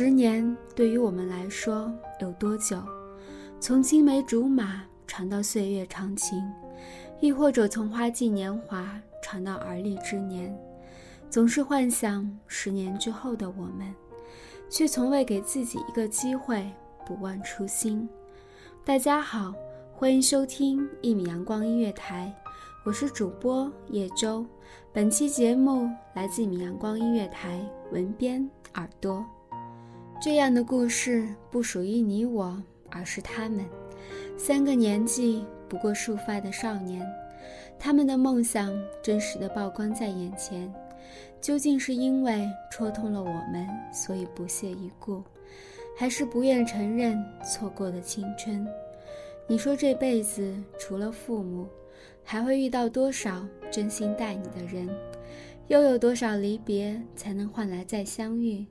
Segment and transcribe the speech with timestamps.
[0.00, 2.80] 十年对于我们来说有多久？
[3.58, 6.40] 从青梅竹马传到岁月长情，
[7.20, 10.56] 亦或者从花季年华传到而立之年，
[11.28, 13.92] 总是幻想十年之后的我们，
[14.70, 16.64] 却从未给自己一个机会
[17.04, 18.08] 不忘初心。
[18.84, 19.52] 大家好，
[19.92, 22.32] 欢迎收听一米阳光音乐台，
[22.84, 24.46] 我是主播叶舟。
[24.92, 29.26] 本期节目来自一米阳光音乐台，文编耳朵。
[30.20, 33.64] 这样的故事不属于你我，而是他们。
[34.36, 37.06] 三个年纪不过束发的少年，
[37.78, 40.72] 他们的梦想真实的曝光在眼前。
[41.40, 45.22] 究竟是因为戳痛了我们，所以不屑一顾，
[45.96, 48.66] 还是不愿承认错过的青春？
[49.46, 51.68] 你说这辈子除了父母，
[52.24, 54.88] 还会遇到多少真心待你的人？
[55.68, 58.66] 又有多少离别才能换来再相遇？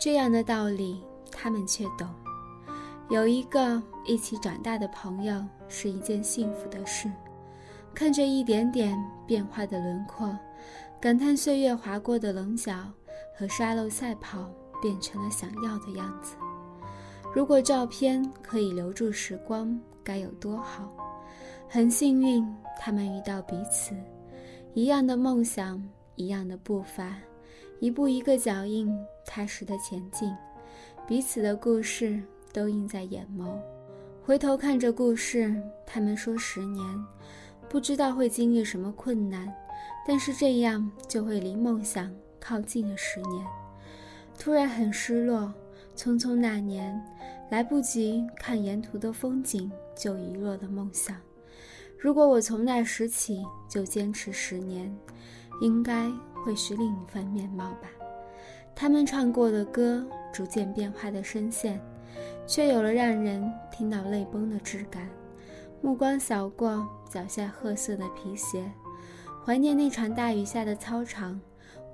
[0.00, 2.08] 这样的道理，他们却懂。
[3.08, 7.10] 有一个一起长大的朋友是一件幸福的事。
[7.94, 8.96] 看着一点点
[9.26, 10.36] 变化的轮廓，
[11.00, 12.74] 感叹岁月划过的棱角
[13.36, 14.48] 和沙漏赛跑
[14.80, 16.36] 变成了想要的样子。
[17.34, 20.88] 如果照片可以留住时光，该有多好！
[21.68, 22.46] 很幸运，
[22.78, 23.96] 他们遇到彼此，
[24.74, 25.82] 一样的梦想，
[26.14, 27.16] 一样的步伐。
[27.80, 28.92] 一步一个脚印，
[29.24, 30.34] 踏实的前进，
[31.06, 32.20] 彼此的故事
[32.52, 33.56] 都映在眼眸。
[34.24, 35.54] 回头看着故事，
[35.86, 36.84] 他们说十年，
[37.68, 39.52] 不知道会经历什么困难，
[40.06, 43.46] 但是这样就会离梦想靠近了十年。
[44.38, 45.52] 突然很失落，
[45.96, 47.00] 匆匆那年，
[47.48, 51.16] 来不及看沿途的风景，就遗落了梦想。
[51.96, 54.92] 如果我从那时起就坚持十年，
[55.60, 56.10] 应该。
[56.44, 57.88] 会是另一番面貌吧。
[58.74, 61.80] 他们唱过的歌，逐渐变化的声线，
[62.46, 65.08] 却有了让人听到泪崩的质感。
[65.80, 68.70] 目光扫过脚下褐色的皮鞋，
[69.44, 71.40] 怀念那场大雨下的操场，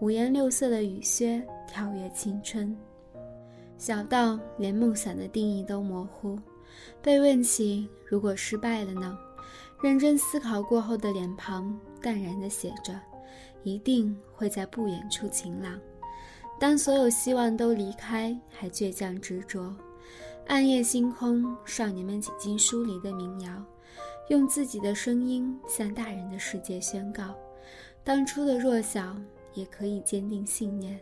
[0.00, 2.76] 五颜六色的雨靴，跳跃青春。
[3.76, 6.38] 小到连梦想的定义都模糊，
[7.02, 9.18] 被问起如果失败了呢？
[9.82, 12.98] 认真思考过后的脸庞，淡然地写着。
[13.64, 15.80] 一定会在不远处晴朗。
[16.60, 19.74] 当所有希望都离开，还倔强执着。
[20.46, 23.64] 暗夜星空，少年们几经疏离的民谣，
[24.28, 27.34] 用自己的声音向大人的世界宣告：
[28.04, 29.16] 当初的弱小
[29.54, 31.00] 也可以坚定信念。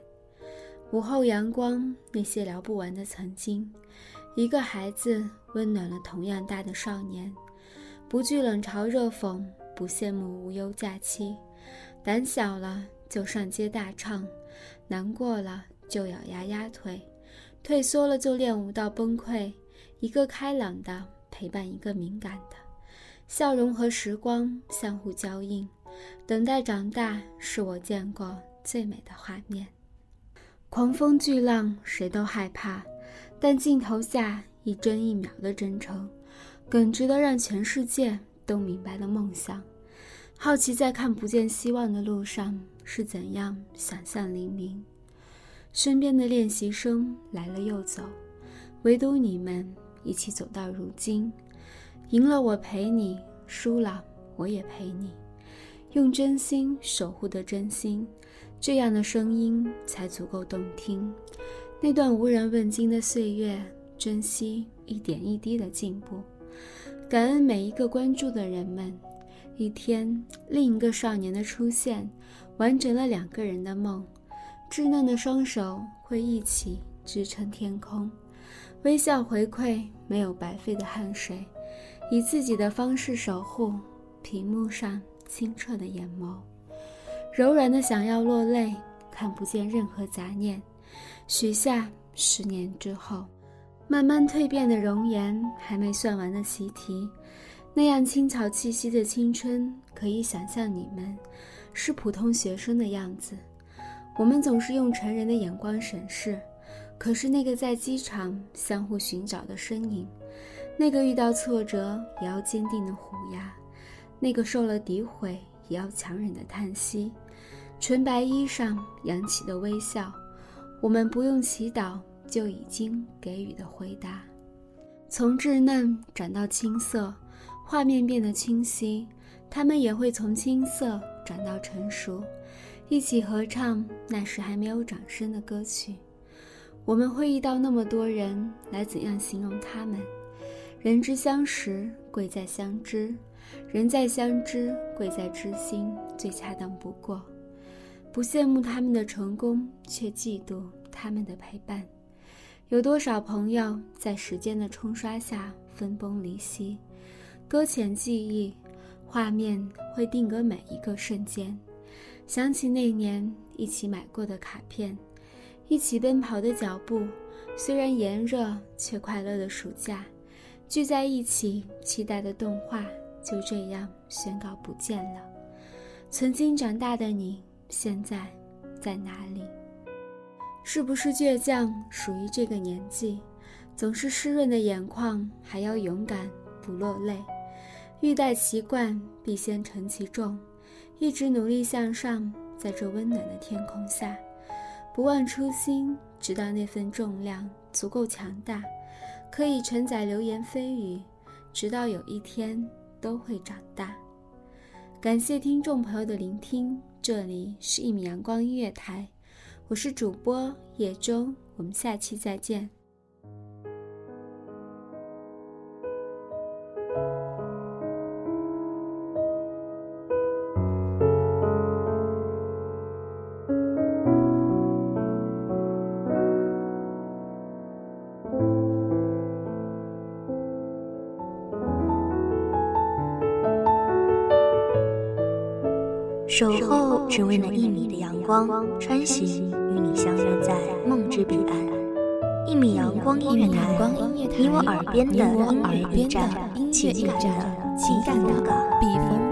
[0.93, 3.69] 午后阳光，那些聊不完的曾经，
[4.37, 7.35] 一个孩子温暖了同样大的少年，
[8.09, 9.45] 不惧冷嘲热讽，
[9.75, 11.37] 不羡慕无忧假期。
[12.03, 14.27] 胆小了就上街大唱，
[14.89, 17.01] 难过了就咬牙压腿，
[17.63, 19.53] 退缩了就练舞到崩溃。
[20.01, 22.57] 一个开朗的陪伴，一个敏感的，
[23.29, 25.69] 笑容和时光相互交映。
[26.27, 29.67] 等待长大是我见过最美的画面。
[30.69, 32.83] 狂风巨浪谁都害怕，
[33.39, 36.09] 但镜头下一帧一秒的真诚，
[36.69, 39.63] 耿直的让全世界都明白了梦想。
[40.45, 44.85] 好奇在看不见希望的路上是怎样想象黎明，
[45.73, 48.03] 身边的练习生来了又走，
[48.83, 49.73] 唯独你们
[50.03, 51.33] 一起走到如今，
[52.09, 53.17] 赢了我陪你，
[53.47, 54.03] 输了
[54.35, 55.13] 我也陪你，
[55.93, 58.05] 用真心守护的真心，
[58.59, 61.09] 这样的声音才足够动听。
[61.81, 63.63] 那段无人问津的岁月，
[63.97, 66.21] 珍惜一点一滴的进步，
[67.09, 68.93] 感恩每一个关注的人们。
[69.57, 72.09] 一天，另一个少年的出现，
[72.57, 74.05] 完整了两个人的梦。
[74.71, 78.11] 稚嫩的双手会一起支撑天空，
[78.85, 81.45] 微笑回馈没有白费的汗水，
[82.11, 83.75] 以自己的方式守护
[84.23, 86.37] 屏幕上清澈的眼眸，
[87.35, 88.75] 柔软的想要落泪，
[89.11, 90.61] 看不见任何杂念，
[91.27, 93.27] 许下十年之后，
[93.87, 97.07] 慢慢蜕变的容颜，还没算完的习题。
[97.75, 101.17] 那样轻巧气息的青春，可以想象你们
[101.73, 103.35] 是普通学生的样子。
[104.19, 106.39] 我们总是用成人的眼光审视，
[106.99, 110.07] 可是那个在机场相互寻找的身影，
[110.77, 113.51] 那个遇到挫折也要坚定的虎牙，
[114.21, 115.39] 那个受了诋毁
[115.69, 117.11] 也要强忍的叹息，
[117.81, 120.13] 纯白衣上扬起的微笑，
[120.83, 124.23] 我们不用祈祷就已经给予的回答，
[125.09, 127.15] 从稚嫩转到青涩。
[127.73, 129.09] 画面变得清晰，
[129.49, 132.23] 他们也会从青涩转到成熟，
[132.91, 135.95] 一起合唱那时还没有掌声的歌曲。
[136.85, 139.99] 我们会遇到那么多人，来怎样形容他们？
[140.81, 143.15] 人之相识，贵在相知；
[143.73, 147.23] 人在相知，贵在知心，最恰当不过。
[148.13, 151.83] 不羡慕他们的成功，却嫉妒他们的陪伴。
[152.69, 156.77] 有多少朋友在时间的冲刷下分崩离析？
[157.53, 158.57] 搁浅记忆，
[159.05, 159.63] 画面
[159.95, 161.55] 会定格每一个瞬间。
[162.27, 164.97] 想起那年一起买过的卡片，
[165.69, 167.03] 一起奔跑的脚步，
[167.55, 170.03] 虽然炎热却快乐的暑假，
[170.67, 172.83] 聚在一起期待的动画，
[173.23, 175.21] 就这样宣告不见了。
[176.09, 178.29] 曾经长大的你，现在
[178.81, 179.43] 在哪里？
[180.65, 183.21] 是不是倔强属于这个年纪？
[183.77, 186.31] 总是湿润的眼眶，还要勇敢
[186.63, 187.23] 不落泪。
[188.03, 190.37] 欲戴其冠，必先承其重。
[190.99, 194.19] 一直努力向上，在这温暖的天空下，
[194.93, 198.61] 不忘初心，直到那份重量足够强大，
[199.31, 201.01] 可以承载流言蜚语，
[201.53, 202.69] 直到有一天
[203.01, 203.97] 都会长大。
[205.01, 209.09] 感谢听众朋友的聆听，这里是一米阳光音乐台，
[209.69, 212.69] 我是主播叶舟，我们下期再见。
[236.33, 238.49] 守候只为那一米的阳光，
[238.81, 240.57] 穿行与你相约在
[240.89, 241.55] 梦之彼岸。
[242.47, 243.61] 一米阳光音乐台，
[244.39, 246.31] 你我耳边的音乐驿站，
[246.73, 247.29] 情感的
[247.77, 248.33] 情感的
[248.81, 249.11] 避风